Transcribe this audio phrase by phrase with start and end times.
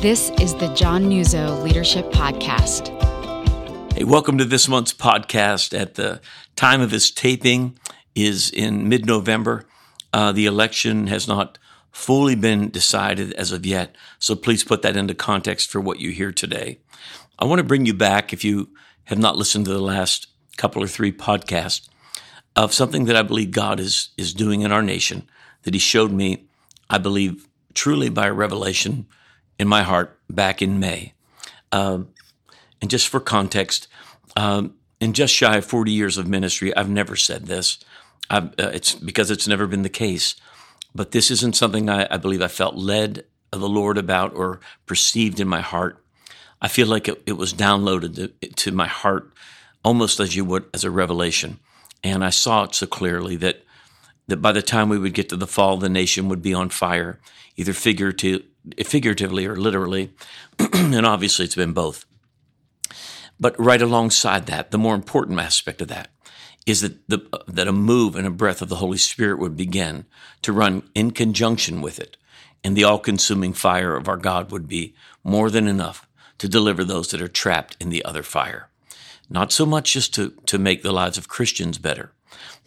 [0.00, 2.88] This is the John Nuzzo Leadership Podcast.
[3.92, 5.78] Hey, welcome to this month's podcast.
[5.78, 6.22] At the
[6.56, 7.78] time of this taping
[8.14, 9.66] is in mid-November.
[10.10, 11.58] Uh, the election has not
[11.92, 16.12] fully been decided as of yet, so please put that into context for what you
[16.12, 16.78] hear today.
[17.38, 18.70] I want to bring you back, if you
[19.04, 21.90] have not listened to the last couple or three podcasts,
[22.56, 25.28] of something that I believe God is is doing in our nation
[25.64, 26.46] that He showed me,
[26.88, 29.06] I believe, truly by revelation
[29.60, 31.12] in my heart back in May.
[31.70, 32.08] Um,
[32.80, 33.88] and just for context,
[34.34, 37.78] um, in just shy of 40 years of ministry, I've never said this.
[38.30, 40.34] Uh, it's because it's never been the case.
[40.94, 44.60] But this isn't something I, I, believe I felt led of the Lord about or
[44.86, 46.02] perceived in my heart.
[46.62, 49.30] I feel like it, it was downloaded to, to, my heart
[49.84, 51.58] almost as you would as a revelation.
[52.02, 53.62] And I saw it so clearly that
[54.26, 56.70] that by the time we would get to the fall, the nation would be on
[56.70, 57.18] fire,
[57.56, 58.42] either figurative,
[58.84, 60.12] figuratively or literally.
[60.74, 62.04] and obviously, it's been both.
[63.38, 66.10] But right alongside that, the more important aspect of that
[66.66, 70.04] is that the, that a move and a breath of the Holy Spirit would begin
[70.42, 72.16] to run in conjunction with it,
[72.62, 76.06] and the all-consuming fire of our God would be more than enough
[76.38, 78.68] to deliver those that are trapped in the other fire.
[79.28, 82.12] Not so much just to to make the lives of Christians better,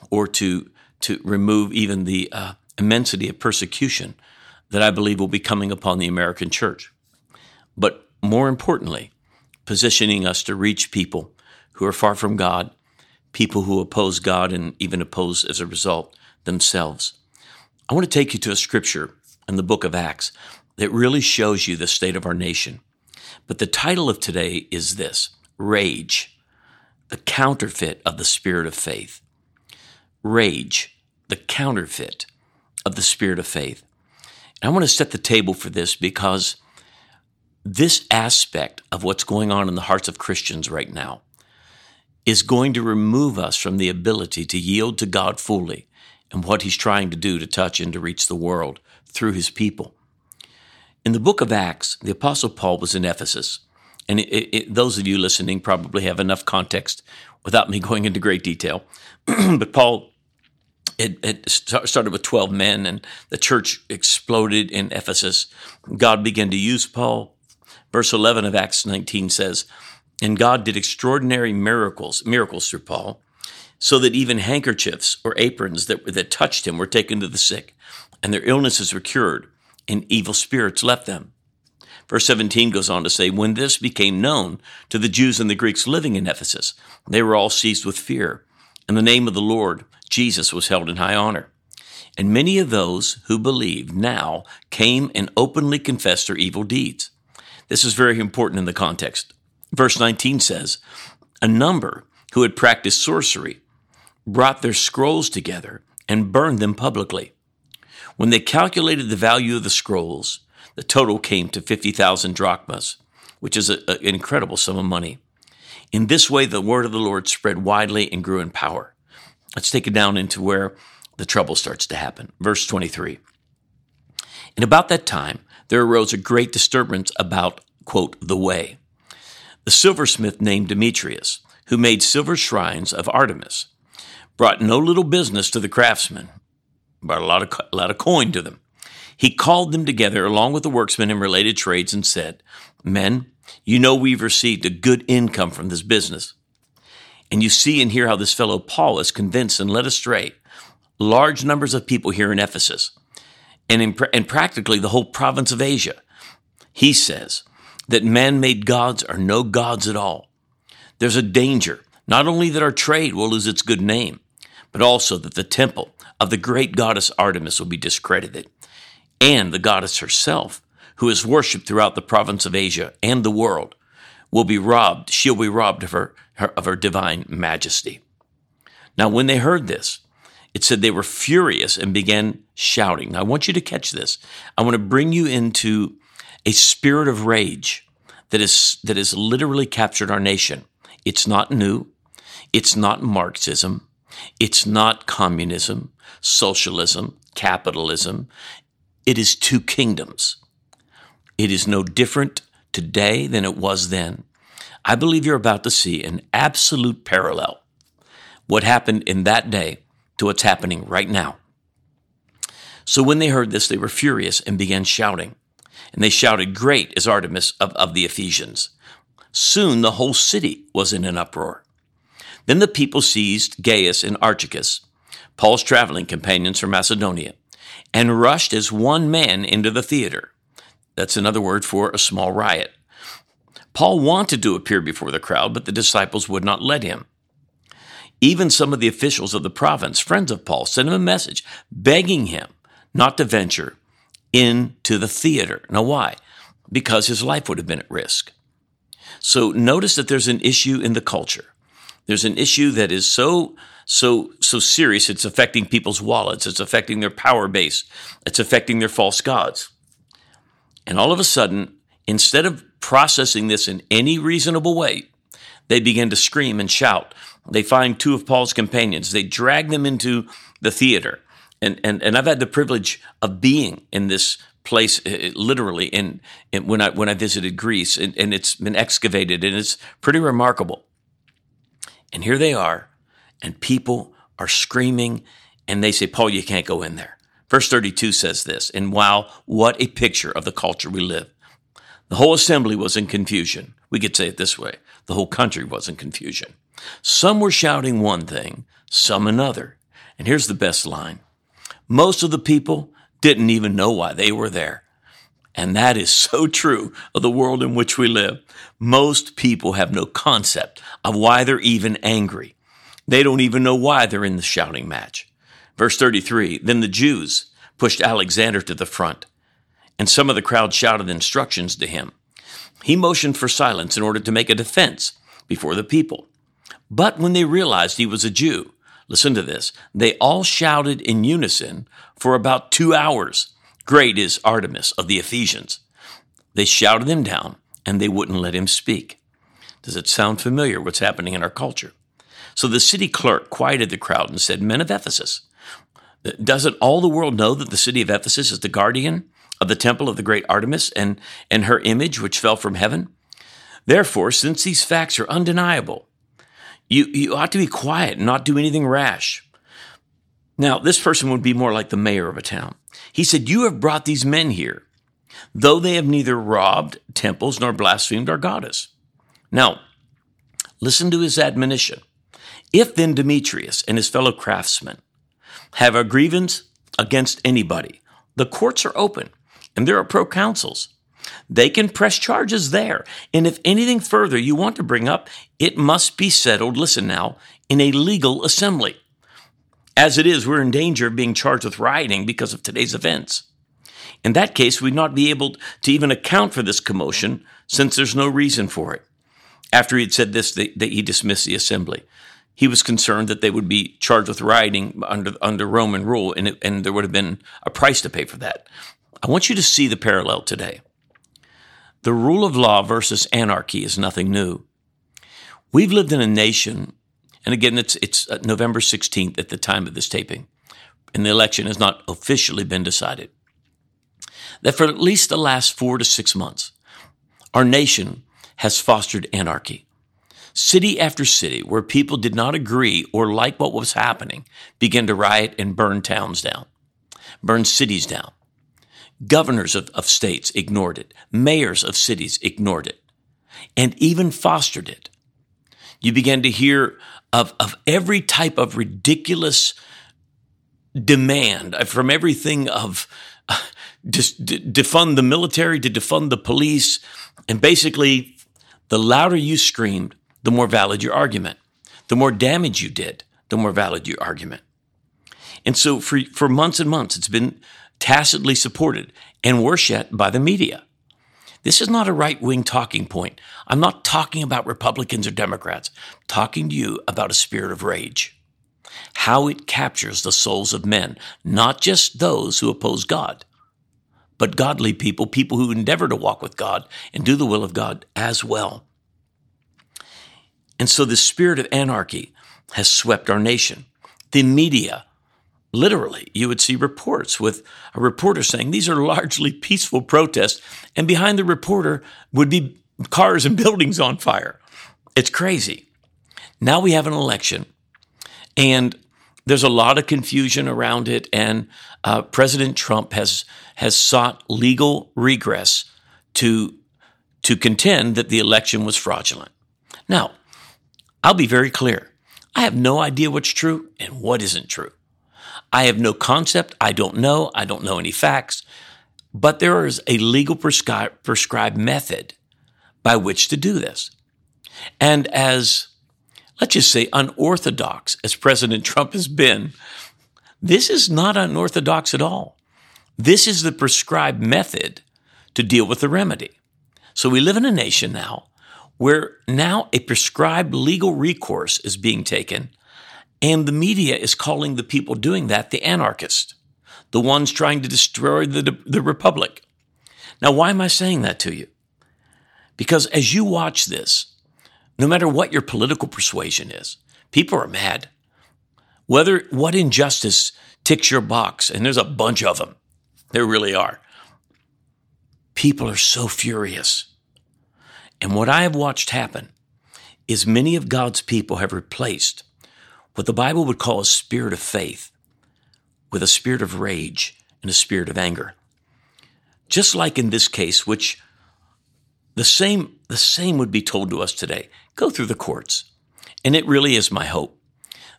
[0.10, 0.70] or to
[1.02, 4.16] to remove even the uh, immensity of persecution
[4.74, 6.92] that I believe will be coming upon the American church.
[7.78, 9.12] But more importantly,
[9.66, 11.32] positioning us to reach people
[11.74, 12.72] who are far from God,
[13.34, 17.14] people who oppose God and even oppose as a result themselves.
[17.88, 19.14] I want to take you to a scripture
[19.48, 20.32] in the book of Acts
[20.78, 22.80] that really shows you the state of our nation.
[23.46, 25.30] But the title of today is this
[25.60, 26.36] Rage,
[27.10, 29.22] the counterfeit of the spirit of faith.
[30.24, 32.26] Rage, the counterfeit
[32.84, 33.84] of the spirit of faith.
[34.64, 36.56] And I want to set the table for this because
[37.66, 41.22] this aspect of what's going on in the hearts of Christians right now
[42.26, 45.90] is going to remove us from the ability to yield to God fully
[46.32, 49.50] and what He's trying to do to touch and to reach the world through His
[49.50, 49.96] people.
[51.04, 53.60] In the book of Acts, the Apostle Paul was in Ephesus.
[54.08, 57.04] And it, it, those of you listening probably have enough context
[57.44, 58.86] without me going into great detail.
[59.26, 60.13] but Paul
[61.04, 65.48] it, it, started with 12 men and the church exploded in Ephesus.
[65.98, 67.36] God began to use Paul.
[67.92, 69.66] Verse 11 of Acts 19 says,
[70.22, 73.22] And God did extraordinary miracles, miracles through Paul,
[73.80, 77.76] so that even handkerchiefs or aprons that, that touched him were taken to the sick,
[78.24, 79.48] and their illnesses were cured,
[79.88, 81.34] and evil spirits left them.
[82.08, 85.56] Verse 17 goes on to say, When this became known to the Jews and the
[85.56, 86.74] Greeks living in Ephesus,
[87.10, 88.46] they were all seized with fear.
[88.88, 91.50] And the name of the Lord Jesus was held in high honor.
[92.16, 97.10] And many of those who believed now came and openly confessed their evil deeds.
[97.68, 99.34] This is very important in the context.
[99.72, 100.78] Verse 19 says,
[101.42, 103.62] A number who had practiced sorcery
[104.28, 107.34] brought their scrolls together and burned them publicly.
[108.16, 110.42] When they calculated the value of the scrolls,
[110.76, 112.98] the total came to 50,000 drachmas,
[113.40, 115.18] which is a, a, an incredible sum of money.
[115.92, 118.93] In this way, the word of the Lord spread widely and grew in power.
[119.56, 120.76] Let's take it down into where
[121.18, 122.32] the trouble starts to happen.
[122.40, 123.20] Verse 23.
[124.56, 128.78] And about that time, there arose a great disturbance about, quote, the way.
[129.66, 133.68] The silversmith named Demetrius, who made silver shrines of Artemis,
[134.38, 136.30] brought no little business to the craftsmen,
[137.02, 138.60] brought a lot of, a lot of coin to them.
[139.16, 142.44] He called them together along with the workmen in related trades and said,
[142.84, 143.32] Men,
[143.64, 146.34] you know we've received a good income from this business.
[147.34, 150.36] And you see and hear how this fellow Paul is convinced and led astray
[151.00, 152.92] large numbers of people here in Ephesus
[153.68, 155.96] and, in, and practically the whole province of Asia.
[156.72, 157.42] He says
[157.88, 160.30] that man made gods are no gods at all.
[161.00, 164.20] There's a danger, not only that our trade will lose its good name,
[164.72, 165.90] but also that the temple
[166.20, 168.48] of the great goddess Artemis will be discredited,
[169.20, 170.62] and the goddess herself,
[170.98, 173.74] who is worshipped throughout the province of Asia and the world,
[174.34, 175.12] will be robbed.
[175.12, 178.02] She'll be robbed of her, her, of her divine majesty.
[178.98, 180.00] Now, when they heard this,
[180.56, 183.12] it said they were furious and began shouting.
[183.12, 184.18] Now, I want you to catch this.
[184.58, 185.98] I want to bring you into
[186.48, 187.88] a spirit of rage
[188.32, 190.66] that is that has literally captured our nation.
[191.06, 191.88] It's not new.
[192.52, 193.88] It's not Marxism.
[194.40, 195.92] It's not communism,
[196.22, 198.28] socialism, capitalism.
[199.06, 200.38] It is two kingdoms.
[201.38, 202.42] It is no different
[202.74, 204.24] today than it was then.
[204.86, 207.62] I believe you're about to see an absolute parallel.
[208.48, 209.80] What happened in that day
[210.18, 211.38] to what's happening right now.
[212.86, 215.36] So when they heard this, they were furious and began shouting.
[215.94, 218.70] and they shouted, Great is Artemis of, of the Ephesians.
[219.32, 221.64] Soon the whole city was in an uproar.
[222.46, 224.82] Then the people seized Gaius and Aristarchus,
[225.38, 227.34] Paul's traveling companions from Macedonia,
[227.94, 230.33] and rushed as one man into the theater.
[230.96, 232.72] That's another word for a small riot.
[233.74, 237.06] Paul wanted to appear before the crowd, but the disciples would not let him.
[238.22, 241.44] Even some of the officials of the province, friends of Paul, sent him a message
[241.72, 242.48] begging him
[242.94, 243.78] not to venture
[244.32, 245.64] into the theater.
[245.70, 246.16] Now, why?
[246.72, 248.32] Because his life would have been at risk.
[249.20, 251.46] So notice that there's an issue in the culture.
[252.06, 253.56] There's an issue that is so
[253.86, 257.84] so so serious it's affecting people's wallets, it's affecting their power base,
[258.26, 259.70] it's affecting their false gods.
[260.86, 261.76] And all of a sudden,
[262.08, 265.10] instead of processing this in any reasonable way,
[265.68, 267.16] they begin to scream and shout.
[267.50, 269.12] They find two of Paul's companions.
[269.12, 270.28] They drag them into
[270.62, 271.20] the theater.
[271.62, 276.22] And, and, and I've had the privilege of being in this place uh, literally in,
[276.52, 280.20] in, when I when I visited Greece and, and it's been excavated and it's pretty
[280.20, 280.86] remarkable.
[282.14, 282.90] And here they are,
[283.42, 285.24] and people are screaming,
[285.68, 287.18] and they say, Paul, you can't go in there.
[287.54, 291.30] Verse 32 says this, and wow, what a picture of the culture we live.
[292.10, 293.76] The whole assembly was in confusion.
[293.92, 296.56] We could say it this way the whole country was in confusion.
[297.04, 299.78] Some were shouting one thing, some another.
[300.18, 301.20] And here's the best line
[301.88, 302.92] most of the people
[303.22, 304.82] didn't even know why they were there.
[305.54, 308.42] And that is so true of the world in which we live.
[308.80, 312.56] Most people have no concept of why they're even angry.
[313.08, 315.32] They don't even know why they're in the shouting match.
[315.78, 319.26] Verse 33 Then the Jews pushed Alexander to the front,
[319.98, 322.12] and some of the crowd shouted instructions to him.
[322.84, 325.14] He motioned for silence in order to make a defense
[325.48, 326.28] before the people.
[326.90, 328.74] But when they realized he was a Jew,
[329.08, 333.54] listen to this, they all shouted in unison for about two hours
[333.86, 335.82] Great is Artemis of the Ephesians.
[336.54, 339.20] They shouted him down and they wouldn't let him speak.
[339.82, 341.92] Does it sound familiar what's happening in our culture?
[342.56, 345.42] So the city clerk quieted the crowd and said, Men of Ephesus,
[346.44, 349.30] doesn't all the world know that the city of Ephesus is the guardian
[349.60, 351.20] of the temple of the great Artemis and,
[351.52, 353.10] and her image which fell from heaven?
[353.86, 356.08] Therefore, since these facts are undeniable,
[356.90, 359.48] you, you ought to be quiet and not do anything rash.
[360.58, 362.76] Now, this person would be more like the mayor of a town.
[363.12, 364.84] He said, You have brought these men here,
[365.54, 368.90] though they have neither robbed temples nor blasphemed our goddess.
[369.52, 369.82] Now,
[370.80, 372.02] listen to his admonition.
[372.72, 375.00] If then Demetrius and his fellow craftsmen
[375.76, 376.64] have a grievance
[376.98, 378.02] against anybody,
[378.36, 379.30] the courts are open
[379.76, 380.90] and there are pro proconsuls.
[381.50, 383.06] They can press charges there.
[383.34, 385.30] And if anything further you want to bring up,
[385.60, 387.38] it must be settled, listen now,
[387.70, 388.98] in a legal assembly.
[389.96, 393.44] As it is, we're in danger of being charged with rioting because of today's events.
[394.24, 398.16] In that case, we'd not be able to even account for this commotion since there's
[398.16, 399.04] no reason for it.
[399.72, 402.04] After he had said this, they, they, he dismissed the assembly.
[402.56, 406.50] He was concerned that they would be charged with rioting under, under Roman rule, and,
[406.50, 408.68] it, and there would have been a price to pay for that.
[409.22, 410.82] I want you to see the parallel today.
[412.04, 414.66] The rule of law versus anarchy is nothing new.
[415.72, 416.94] We've lived in a nation
[417.46, 420.48] and again, it's, it's uh, November 16th at the time of this taping,
[421.14, 423.30] and the election has not officially been decided.
[424.62, 426.72] That for at least the last four to six months,
[427.54, 428.24] our nation
[428.58, 429.86] has fostered anarchy.
[430.54, 434.46] City after city, where people did not agree or like what was happening,
[434.80, 436.66] began to riot and burn towns down,
[437.42, 438.32] burn cities down.
[439.26, 441.14] Governors of, of states ignored it.
[441.32, 443.02] Mayors of cities ignored it
[443.76, 445.10] and even fostered it.
[446.02, 446.98] You began to hear
[447.32, 449.74] of, of every type of ridiculous
[450.94, 453.08] demand from everything of
[454.10, 457.00] just defund the military to defund the police.
[457.48, 458.36] And basically,
[458.90, 461.58] the louder you screamed, the more valid your argument.
[462.10, 464.62] The more damage you did, the more valid your argument.
[465.66, 467.60] And so for, for months and months, it's been
[468.00, 470.84] tacitly supported and worse yet by the media.
[471.64, 473.40] This is not a right wing talking point.
[473.68, 475.92] I'm not talking about Republicans or Democrats.
[476.14, 478.38] I'm talking to you about a spirit of rage.
[479.14, 483.46] How it captures the souls of men, not just those who oppose God,
[484.38, 487.74] but godly people, people who endeavor to walk with God and do the will of
[487.74, 488.86] God as well.
[490.80, 492.34] And so the spirit of anarchy
[492.74, 493.86] has swept our nation.
[494.32, 495.06] The media
[495.74, 497.64] Literally, you would see reports with
[497.96, 500.62] a reporter saying these are largely peaceful protests,
[500.96, 502.78] and behind the reporter would be
[503.10, 504.60] cars and buildings on fire.
[505.16, 505.88] It's crazy.
[506.62, 507.66] Now we have an election,
[508.56, 508.96] and
[509.48, 511.68] there's a lot of confusion around it, and
[512.04, 513.44] uh, President Trump has
[513.76, 515.86] has sought legal regress
[516.36, 516.76] to
[517.42, 519.52] to contend that the election was fraudulent.
[520.08, 520.34] Now,
[521.24, 522.12] I'll be very clear.
[522.56, 524.92] I have no idea what's true and what isn't true.
[525.72, 526.76] I have no concept.
[526.82, 527.50] I don't know.
[527.56, 528.64] I don't know any facts.
[529.34, 532.36] But there is a legal prescri- prescribed method
[533.02, 534.12] by which to do this.
[535.00, 535.88] And as,
[536.60, 539.74] let's just say, unorthodox as President Trump has been,
[540.62, 542.58] this is not unorthodox at all.
[543.18, 545.02] This is the prescribed method
[545.54, 546.52] to deal with the remedy.
[547.14, 548.48] So we live in a nation now
[549.04, 552.70] where now a prescribed legal recourse is being taken,
[553.42, 556.56] and the media is calling the people doing that the anarchists,
[557.12, 559.62] the ones trying to destroy the, the republic.
[560.42, 561.68] Now, why am I saying that to you?
[562.78, 564.38] Because as you watch this,
[564.98, 566.96] no matter what your political persuasion is,
[567.32, 568.08] people are mad.
[569.08, 570.54] Whether what injustice
[570.86, 572.78] ticks your box, and there's a bunch of them,
[573.34, 574.00] there really are.
[575.56, 577.13] People are so furious.
[578.24, 579.50] And what I have watched happen
[580.30, 582.44] is many of God's people have replaced
[583.16, 585.12] what the Bible would call a spirit of faith
[586.10, 588.54] with a spirit of rage and a spirit of anger.
[589.68, 591.22] Just like in this case, which
[592.36, 594.70] the same, the same would be told to us today.
[594.96, 595.84] Go through the courts.
[596.46, 597.60] And it really is my hope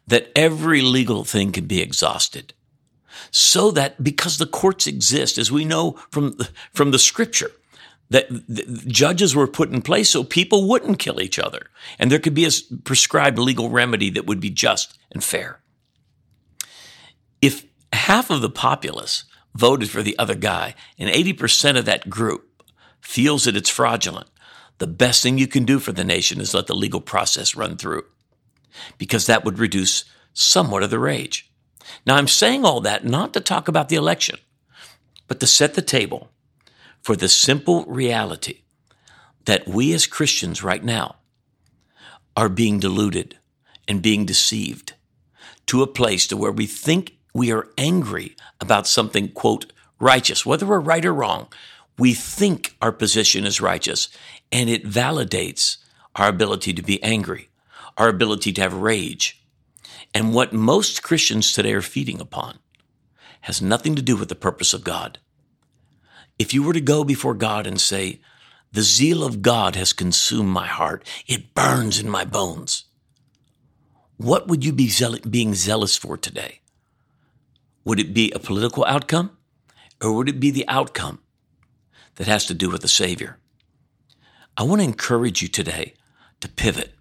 [0.06, 2.52] that every legal thing can be exhausted
[3.30, 6.36] so that because the courts exist, as we know from,
[6.74, 7.52] from the scripture,
[8.10, 12.34] that judges were put in place so people wouldn't kill each other and there could
[12.34, 12.50] be a
[12.84, 15.60] prescribed legal remedy that would be just and fair.
[17.40, 22.62] If half of the populace voted for the other guy and 80% of that group
[23.00, 24.28] feels that it's fraudulent,
[24.78, 27.76] the best thing you can do for the nation is let the legal process run
[27.76, 28.04] through
[28.98, 31.50] because that would reduce somewhat of the rage.
[32.06, 34.38] Now, I'm saying all that not to talk about the election,
[35.28, 36.30] but to set the table
[37.04, 38.62] for the simple reality
[39.44, 41.16] that we as Christians right now
[42.34, 43.38] are being deluded
[43.86, 44.94] and being deceived
[45.66, 49.70] to a place to where we think we are angry about something, quote,
[50.00, 51.48] righteous, whether we're right or wrong.
[51.98, 54.08] We think our position is righteous
[54.50, 55.76] and it validates
[56.16, 57.50] our ability to be angry,
[57.98, 59.44] our ability to have rage.
[60.14, 62.60] And what most Christians today are feeding upon
[63.42, 65.18] has nothing to do with the purpose of God.
[66.38, 68.20] If you were to go before God and say,
[68.74, 71.06] the zeal of God has consumed my heart.
[71.28, 72.86] It burns in my bones.
[74.16, 76.60] What would you be zeal- being zealous for today?
[77.84, 79.36] Would it be a political outcome
[80.02, 81.20] or would it be the outcome
[82.16, 83.38] that has to do with the Savior?
[84.56, 85.94] I want to encourage you today
[86.40, 86.94] to pivot.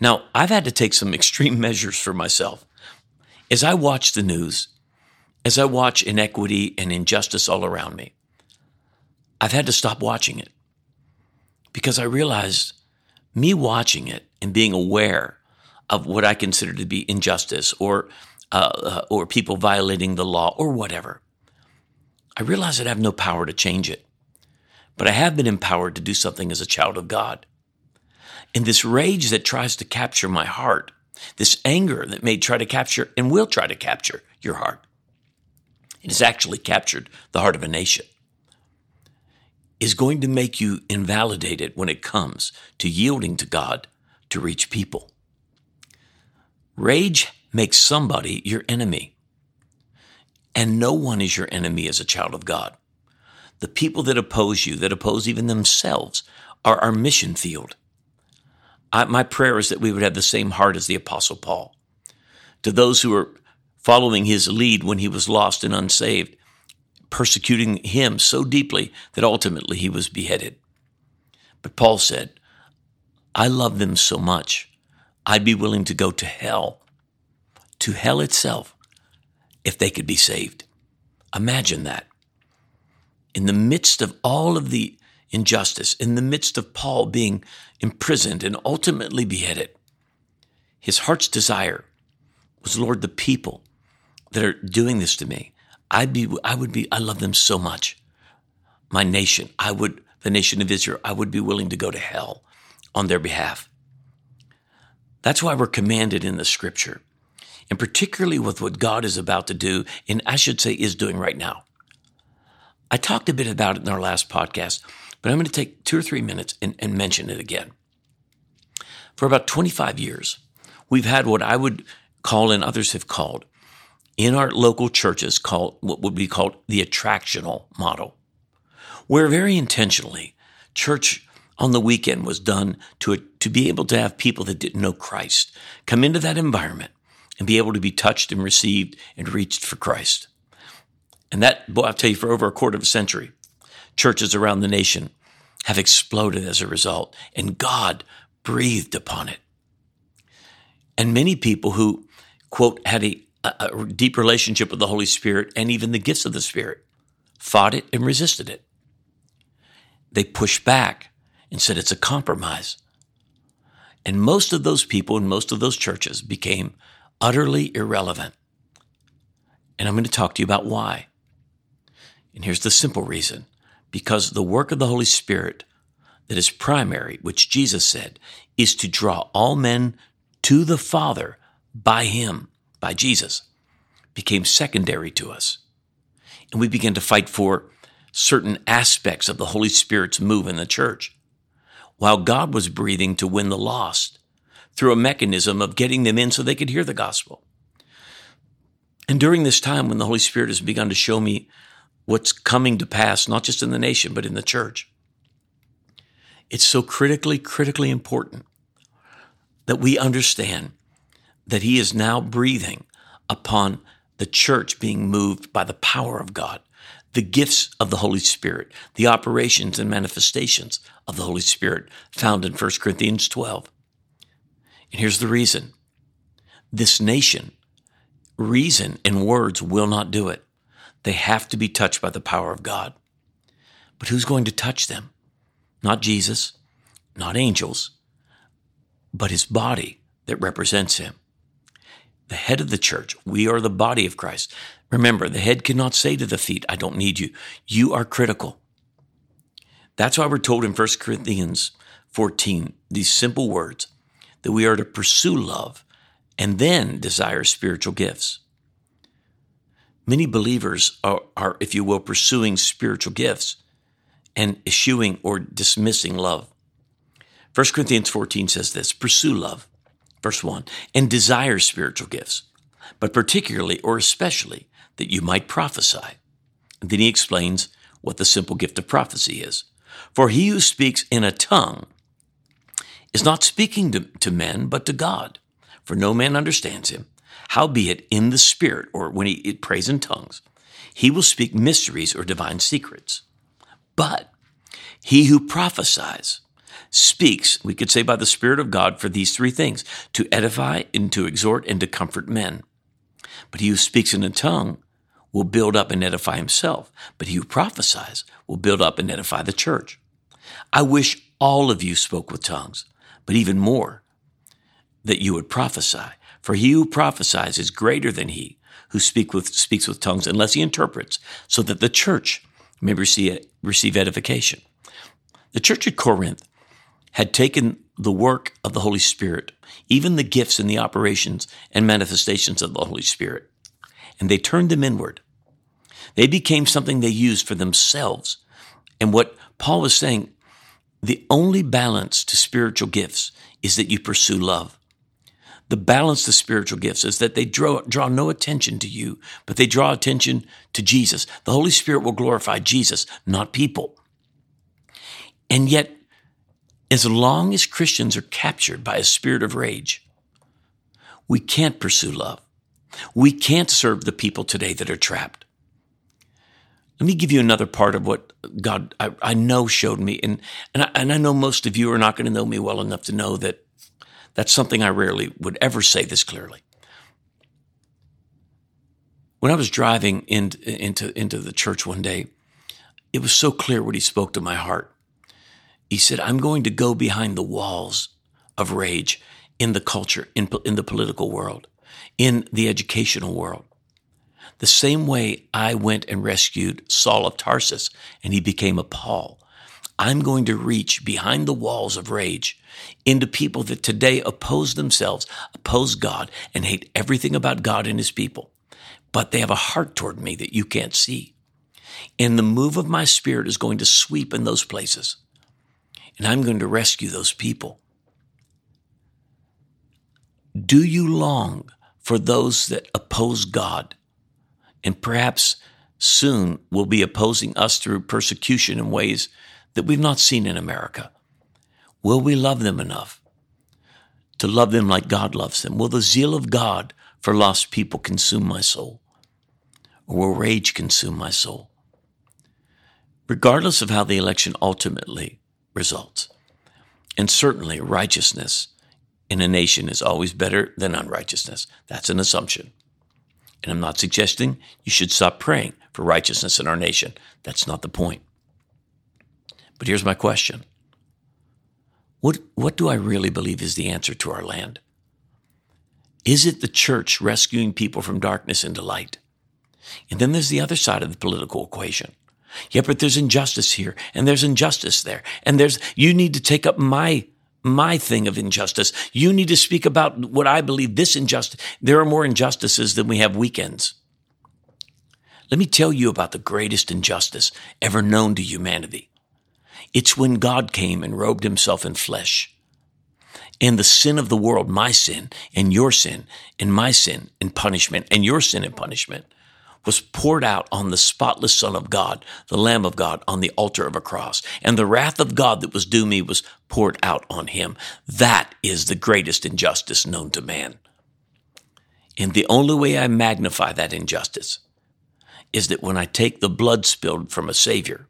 [0.00, 2.64] Now, I've had to take some extreme measures for myself.
[3.50, 4.68] As I watch the news,
[5.44, 8.14] as I watch inequity and injustice all around me,
[9.40, 10.50] I've had to stop watching it
[11.72, 12.72] because I realized
[13.34, 15.38] me watching it and being aware
[15.88, 18.08] of what I consider to be injustice or
[18.50, 21.20] uh, uh, or people violating the law or whatever.
[22.36, 24.06] I realized that I have no power to change it,
[24.96, 27.46] but I have been empowered to do something as a child of God.
[28.54, 30.92] And this rage that tries to capture my heart,
[31.36, 34.86] this anger that may try to capture and will try to capture your heart,
[36.02, 38.06] it has actually captured the heart of a nation
[39.80, 43.86] is going to make you invalidated when it comes to yielding to God
[44.30, 45.10] to reach people.
[46.76, 49.16] Rage makes somebody your enemy.
[50.54, 52.76] And no one is your enemy as a child of God.
[53.60, 56.22] The people that oppose you, that oppose even themselves,
[56.64, 57.76] are our mission field.
[58.92, 61.74] I, my prayer is that we would have the same heart as the Apostle Paul.
[62.62, 63.34] To those who are
[63.76, 66.36] following his lead when he was lost and unsaved,
[67.10, 70.56] persecuting him so deeply that ultimately he was beheaded.
[71.62, 72.38] But Paul said,
[73.34, 74.70] I love them so much,
[75.26, 76.82] I'd be willing to go to hell,
[77.80, 78.74] to hell itself,
[79.64, 80.64] if they could be saved.
[81.34, 82.06] Imagine that.
[83.34, 84.98] In the midst of all of the
[85.30, 87.44] injustice, in the midst of Paul being
[87.80, 89.70] imprisoned and ultimately beheaded,
[90.80, 91.84] his heart's desire
[92.62, 93.62] was, Lord, the people
[94.32, 95.52] that are doing this to me,
[95.90, 97.98] I'd be, I would be, I love them so much.
[98.90, 101.98] My nation, I would, the nation of Israel, I would be willing to go to
[101.98, 102.42] hell
[102.94, 103.68] on their behalf.
[105.22, 107.00] That's why we're commanded in the scripture,
[107.70, 111.18] and particularly with what God is about to do, and I should say is doing
[111.18, 111.64] right now.
[112.90, 114.82] I talked a bit about it in our last podcast,
[115.20, 117.72] but I'm going to take two or three minutes and, and mention it again.
[119.16, 120.38] For about 25 years,
[120.88, 121.84] we've had what I would
[122.22, 123.44] call and others have called
[124.18, 128.16] in our local churches called what would be called the attractional model,
[129.06, 130.34] where very intentionally
[130.74, 134.80] church on the weekend was done to, to be able to have people that didn't
[134.80, 135.56] know Christ
[135.86, 136.90] come into that environment
[137.38, 140.26] and be able to be touched and received and reached for Christ.
[141.30, 143.32] And that, boy, I'll tell you, for over a quarter of a century,
[143.96, 145.10] churches around the nation
[145.64, 148.02] have exploded as a result, and God
[148.42, 149.38] breathed upon it.
[150.96, 152.08] And many people who,
[152.50, 156.24] quote, had a a, a deep relationship with the Holy Spirit and even the gifts
[156.24, 156.84] of the Spirit,
[157.38, 158.64] fought it and resisted it.
[160.10, 161.10] They pushed back
[161.50, 162.78] and said it's a compromise.
[164.04, 166.74] And most of those people in most of those churches became
[167.20, 168.34] utterly irrelevant.
[169.78, 171.06] And I'm going to talk to you about why.
[172.34, 173.46] And here's the simple reason
[173.90, 175.64] because the work of the Holy Spirit
[176.28, 178.18] that is primary, which Jesus said,
[178.56, 179.96] is to draw all men
[180.42, 181.38] to the Father
[181.74, 182.48] by Him
[182.80, 183.42] by Jesus
[184.14, 185.58] became secondary to us.
[186.50, 187.70] And we began to fight for
[188.12, 191.16] certain aspects of the Holy Spirit's move in the church,
[191.96, 194.18] while God was breathing to win the lost
[194.74, 197.42] through a mechanism of getting them in so they could hear the gospel.
[199.08, 201.48] And during this time when the Holy Spirit has begun to show me
[202.04, 204.90] what's coming to pass, not just in the nation, but in the church,
[206.50, 208.46] it's so critically, critically important
[209.66, 210.72] that we understand
[211.48, 212.84] that he is now breathing
[213.28, 213.80] upon
[214.18, 216.60] the church being moved by the power of God,
[217.14, 222.44] the gifts of the Holy Spirit, the operations and manifestations of the Holy Spirit found
[222.44, 223.70] in 1 Corinthians 12.
[224.92, 225.72] And here's the reason
[226.72, 227.52] this nation,
[228.36, 230.44] reason and words will not do it.
[231.04, 232.92] They have to be touched by the power of God.
[233.98, 235.10] But who's going to touch them?
[235.82, 236.52] Not Jesus,
[237.16, 237.92] not angels,
[239.14, 241.14] but his body that represents him
[242.28, 243.16] the head of the church.
[243.24, 244.54] We are the body of Christ.
[244.90, 247.30] Remember, the head cannot say to the feet, I don't need you.
[247.66, 248.60] You are critical.
[249.96, 251.72] That's why we're told in 1 Corinthians
[252.08, 253.88] 14 these simple words
[254.42, 255.84] that we are to pursue love
[256.38, 258.38] and then desire spiritual gifts.
[260.06, 263.56] Many believers are, are, if you will, pursuing spiritual gifts
[264.34, 266.48] and eschewing or dismissing love.
[267.54, 269.68] 1 Corinthians 14 says this pursue love
[270.22, 272.42] verse 1, and desire spiritual gifts,
[273.00, 276.16] but particularly or especially that you might prophesy.
[276.80, 277.68] And then he explains
[278.00, 279.64] what the simple gift of prophecy is.
[280.14, 281.86] For he who speaks in a tongue
[283.12, 285.38] is not speaking to, to men, but to God,
[285.84, 287.06] for no man understands him.
[287.50, 290.42] Howbeit in the Spirit, or when he prays in tongues,
[290.92, 293.22] he will speak mysteries or divine secrets.
[293.96, 294.32] But
[295.02, 296.40] he who prophesies
[296.90, 300.84] speaks, we could say by the Spirit of God, for these three things to edify
[300.94, 302.62] and to exhort and to comfort men.
[303.50, 304.78] But he who speaks in a tongue
[305.32, 309.42] will build up and edify himself, but he who prophesies will build up and edify
[309.42, 310.00] the church.
[310.72, 312.84] I wish all of you spoke with tongues,
[313.26, 314.02] but even more
[315.04, 316.12] that you would prophesy.
[316.40, 318.58] For he who prophesies is greater than he
[318.90, 322.42] who speak with, speaks with tongues unless he interprets, so that the church
[322.80, 324.62] may receive, receive edification.
[325.52, 326.47] The church at Corinth
[327.12, 329.52] had taken the work of the Holy Spirit,
[329.88, 333.50] even the gifts and the operations and manifestations of the Holy Spirit,
[334.20, 335.20] and they turned them inward.
[336.14, 338.38] They became something they used for themselves.
[339.00, 340.30] And what Paul was saying,
[341.02, 344.78] the only balance to spiritual gifts is that you pursue love.
[345.68, 349.56] The balance to spiritual gifts is that they draw, draw no attention to you, but
[349.56, 351.26] they draw attention to Jesus.
[351.44, 353.98] The Holy Spirit will glorify Jesus, not people.
[355.50, 355.97] And yet,
[356.90, 360.06] as long as Christians are captured by a spirit of rage,
[361.26, 362.40] we can't pursue love.
[363.14, 365.44] We can't serve the people today that are trapped.
[366.98, 370.40] Let me give you another part of what God I, I know showed me, and
[370.74, 372.80] and I, and I know most of you are not going to know me well
[372.80, 373.64] enough to know that
[374.34, 376.60] that's something I rarely would ever say this clearly.
[379.38, 382.26] When I was driving in, into into the church one day,
[383.12, 384.92] it was so clear what He spoke to my heart.
[385.88, 388.10] He said, I'm going to go behind the walls
[388.56, 389.22] of rage
[389.58, 391.66] in the culture, in, in the political world,
[392.18, 393.64] in the educational world.
[394.58, 397.90] The same way I went and rescued Saul of Tarsus
[398.22, 399.40] and he became a Paul.
[399.98, 402.60] I'm going to reach behind the walls of rage
[403.04, 408.12] into people that today oppose themselves, oppose God, and hate everything about God and his
[408.12, 408.52] people.
[409.10, 411.34] But they have a heart toward me that you can't see.
[412.18, 415.16] And the move of my spirit is going to sweep in those places
[416.18, 417.80] and I'm going to rescue those people.
[420.58, 423.94] Do you long for those that oppose God
[424.82, 425.56] and perhaps
[425.98, 429.28] soon will be opposing us through persecution in ways
[429.74, 431.10] that we've not seen in America.
[432.02, 433.20] Will we love them enough
[434.38, 435.76] to love them like God loves them?
[435.76, 439.00] Will the zeal of God for lost people consume my soul?
[440.06, 441.70] Or will rage consume my soul?
[443.28, 445.37] Regardless of how the election ultimately
[445.78, 446.28] results,
[447.16, 448.68] and certainly righteousness
[449.30, 451.66] in a nation is always better than unrighteousness.
[451.86, 452.72] That's an assumption.
[453.62, 457.14] And I'm not suggesting you should stop praying for righteousness in our nation.
[457.44, 458.22] That's not the point.
[459.78, 460.64] But here's my question
[462.20, 464.80] what, what do I really believe is the answer to our land?
[466.24, 469.18] Is it the church rescuing people from darkness into light?
[470.10, 472.12] And then there's the other side of the political equation.
[472.70, 475.22] Yeah, but there's injustice here and there's injustice there.
[475.42, 477.26] And there's, you need to take up my,
[477.62, 478.92] my thing of injustice.
[479.12, 481.60] You need to speak about what I believe this injustice.
[481.80, 483.94] There are more injustices than we have weekends.
[485.50, 489.10] Let me tell you about the greatest injustice ever known to humanity.
[489.94, 492.54] It's when God came and robed himself in flesh.
[493.60, 496.26] And the sin of the world, my sin and your sin
[496.60, 499.24] and my sin and punishment and your sin and punishment
[499.84, 503.50] was poured out on the spotless Son of God, the Lamb of God, on the
[503.56, 504.42] altar of a cross.
[504.62, 507.76] And the wrath of God that was due me was poured out on him.
[508.06, 510.78] That is the greatest injustice known to man.
[512.18, 514.58] And the only way I magnify that injustice
[515.52, 518.08] is that when I take the blood spilled from a Savior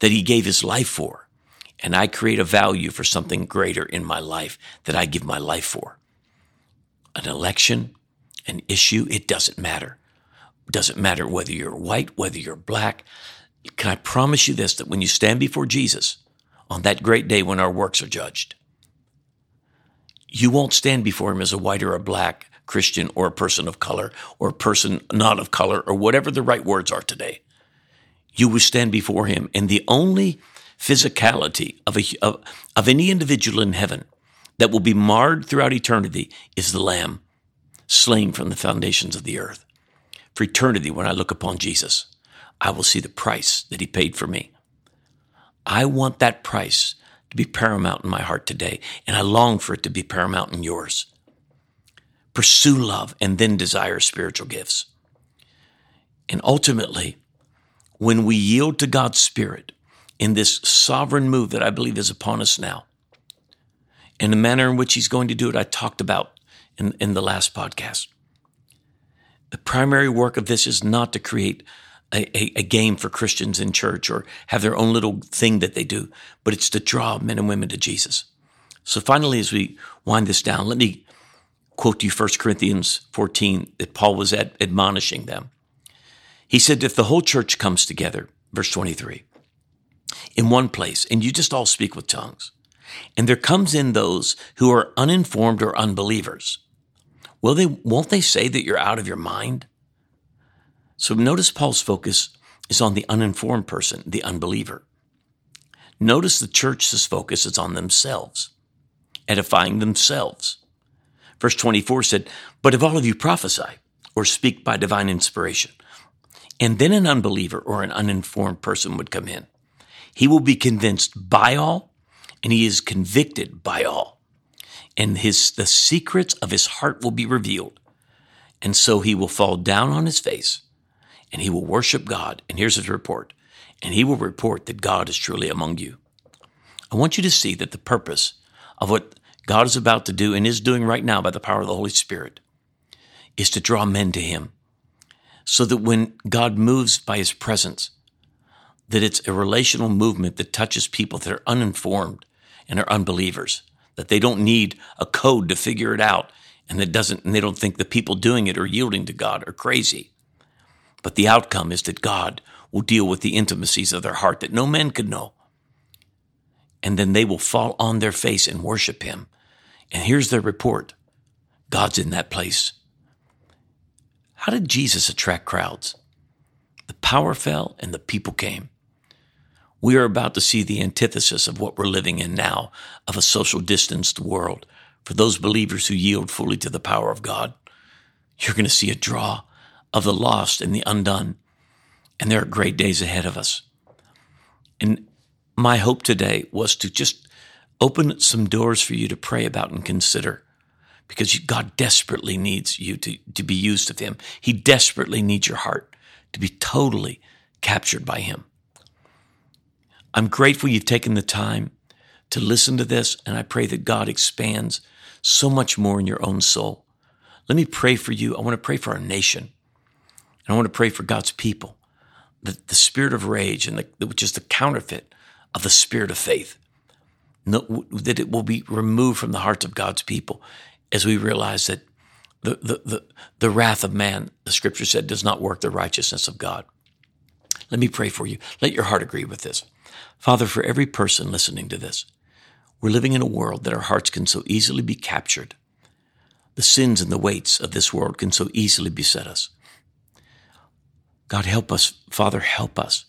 [0.00, 1.28] that he gave his life for.
[1.78, 5.38] And I create a value for something greater in my life that I give my
[5.38, 5.98] life for.
[7.14, 7.94] An election,
[8.46, 9.98] an issue, it doesn't matter.
[10.70, 13.04] Doesn't matter whether you're white, whether you're black.
[13.76, 16.18] Can I promise you this that when you stand before Jesus
[16.70, 18.54] on that great day when our works are judged,
[20.28, 23.66] you won't stand before him as a white or a black Christian or a person
[23.66, 27.40] of color or a person not of color or whatever the right words are today
[28.34, 29.50] you will stand before him.
[29.54, 30.40] And the only
[30.78, 32.42] physicality of, a, of,
[32.76, 34.04] of any individual in heaven
[34.58, 37.20] that will be marred throughout eternity is the Lamb
[37.86, 39.64] slain from the foundations of the earth.
[40.34, 42.06] For eternity, when I look upon Jesus,
[42.60, 44.52] I will see the price that he paid for me.
[45.66, 46.94] I want that price
[47.30, 50.52] to be paramount in my heart today, and I long for it to be paramount
[50.52, 51.06] in yours.
[52.34, 54.86] Pursue love and then desire spiritual gifts.
[56.28, 57.16] And ultimately,
[57.98, 59.72] when we yield to God's Spirit
[60.18, 62.84] in this sovereign move that I believe is upon us now,
[64.18, 66.38] in the manner in which He's going to do it, I talked about
[66.78, 68.06] in, in the last podcast.
[69.50, 71.62] The primary work of this is not to create
[72.12, 75.74] a, a, a, game for Christians in church or have their own little thing that
[75.74, 76.08] they do,
[76.42, 78.24] but it's to draw men and women to Jesus.
[78.82, 81.04] So finally, as we wind this down, let me
[81.76, 85.50] quote you 1 Corinthians 14 that Paul was at, admonishing them.
[86.46, 89.22] He said, if the whole church comes together, verse 23,
[90.34, 92.50] in one place, and you just all speak with tongues,
[93.16, 96.58] and there comes in those who are uninformed or unbelievers,
[97.42, 99.66] will they, won't they say that you're out of your mind?
[100.96, 102.30] So notice Paul's focus
[102.68, 104.84] is on the uninformed person, the unbeliever.
[105.98, 108.50] Notice the church's focus is on themselves,
[109.28, 110.58] edifying themselves.
[111.40, 112.30] Verse 24 said,
[112.62, 113.62] But if all of you prophesy
[114.14, 115.72] or speak by divine inspiration,
[116.60, 119.46] and then an unbeliever or an uninformed person would come in.
[120.14, 121.94] He will be convinced by all,
[122.42, 124.19] and he is convicted by all.
[125.00, 127.80] And his, the secrets of his heart will be revealed.
[128.60, 130.60] And so he will fall down on his face
[131.32, 132.42] and he will worship God.
[132.50, 133.32] And here's his report.
[133.80, 135.96] And he will report that God is truly among you.
[136.92, 138.34] I want you to see that the purpose
[138.76, 141.62] of what God is about to do and is doing right now by the power
[141.62, 142.40] of the Holy Spirit
[143.38, 144.52] is to draw men to him
[145.46, 147.88] so that when God moves by his presence,
[148.90, 152.26] that it's a relational movement that touches people that are uninformed
[152.68, 153.62] and are unbelievers,
[154.00, 156.32] that they don't need a code to figure it out
[156.70, 159.44] and that doesn't and they don't think the people doing it or yielding to God
[159.46, 160.12] are crazy.
[161.02, 162.40] But the outcome is that God
[162.72, 165.34] will deal with the intimacies of their heart that no man could know.
[166.82, 169.26] And then they will fall on their face and worship him.
[169.92, 170.94] And here's their report.
[171.68, 172.72] God's in that place.
[174.32, 175.94] How did Jesus attract crowds?
[176.86, 178.70] The power fell and the people came.
[179.80, 182.70] We are about to see the antithesis of what we're living in now
[183.08, 184.66] of a social distanced world.
[185.04, 187.54] For those believers who yield fully to the power of God,
[188.38, 189.42] you're going to see a draw
[189.92, 191.36] of the lost and the undone.
[192.18, 193.62] And there are great days ahead of us.
[194.80, 195.08] And
[195.56, 197.26] my hope today was to just
[197.80, 200.42] open some doors for you to pray about and consider
[201.08, 204.16] because God desperately needs you to, to be used of Him.
[204.40, 205.94] He desperately needs your heart
[206.32, 207.20] to be totally
[207.62, 208.44] captured by Him.
[210.14, 211.70] I'm grateful you've taken the time
[212.30, 214.80] to listen to this, and I pray that God expands
[215.22, 216.84] so much more in your own soul.
[217.48, 218.36] Let me pray for you.
[218.36, 219.52] I want to pray for our nation.
[220.46, 221.76] And I want to pray for God's people.
[222.42, 225.14] That the spirit of rage, and the, which is the counterfeit
[225.54, 226.56] of the spirit of faith,
[227.44, 230.40] that it will be removed from the hearts of God's people
[230.92, 231.80] as we realize that
[232.42, 233.04] the, the, the,
[233.38, 236.64] the wrath of man, the scripture said, does not work the righteousness of God.
[237.70, 238.38] Let me pray for you.
[238.60, 239.64] Let your heart agree with this.
[240.18, 242.04] Father, for every person listening to this,
[242.80, 245.54] we're living in a world that our hearts can so easily be captured.
[246.54, 249.50] The sins and the weights of this world can so easily beset us.
[251.28, 253.04] God, help us, Father, help us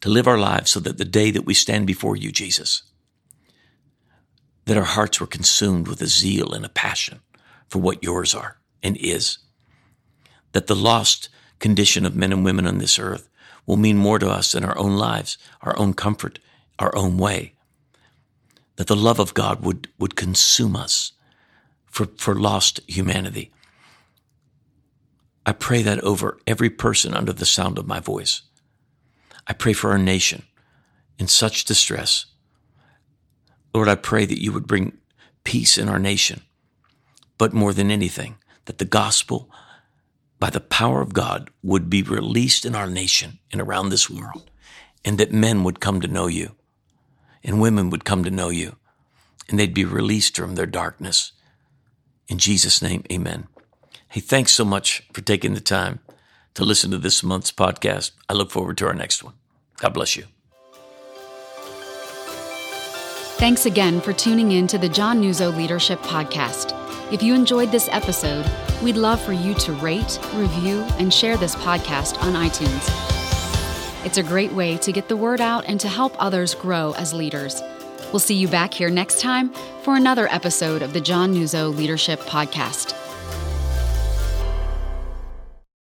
[0.00, 2.82] to live our lives so that the day that we stand before you, Jesus,
[4.66, 7.20] that our hearts were consumed with a zeal and a passion
[7.68, 9.38] for what yours are and is.
[10.52, 13.28] That the lost condition of men and women on this earth
[13.68, 16.38] will mean more to us than our own lives, our own comfort,
[16.78, 17.52] our own way
[18.76, 21.12] that the love of God would, would consume us
[21.84, 23.52] for, for lost humanity.
[25.44, 28.42] I pray that over every person under the sound of my voice.
[29.46, 30.44] I pray for our nation
[31.18, 32.26] in such distress.
[33.74, 34.96] Lord, I pray that you would bring
[35.44, 36.42] peace in our nation,
[37.36, 39.50] but more than anything, that the gospel,
[40.38, 44.50] by the power of God, would be released in our nation and around this world,
[45.04, 46.54] and that men would come to know you
[47.44, 48.76] and women would come to know you
[49.48, 51.32] and they'd be released from their darkness.
[52.28, 53.48] In Jesus' name, amen.
[54.08, 56.00] Hey, thanks so much for taking the time
[56.54, 58.12] to listen to this month's podcast.
[58.28, 59.34] I look forward to our next one.
[59.78, 60.24] God bless you.
[63.38, 66.77] Thanks again for tuning in to the John Nuzzo Leadership Podcast.
[67.10, 68.44] If you enjoyed this episode,
[68.82, 72.84] we'd love for you to rate, review, and share this podcast on iTunes.
[74.04, 77.14] It's a great way to get the word out and to help others grow as
[77.14, 77.62] leaders.
[78.12, 82.20] We'll see you back here next time for another episode of the John Nuzzo Leadership
[82.20, 83.07] Podcast.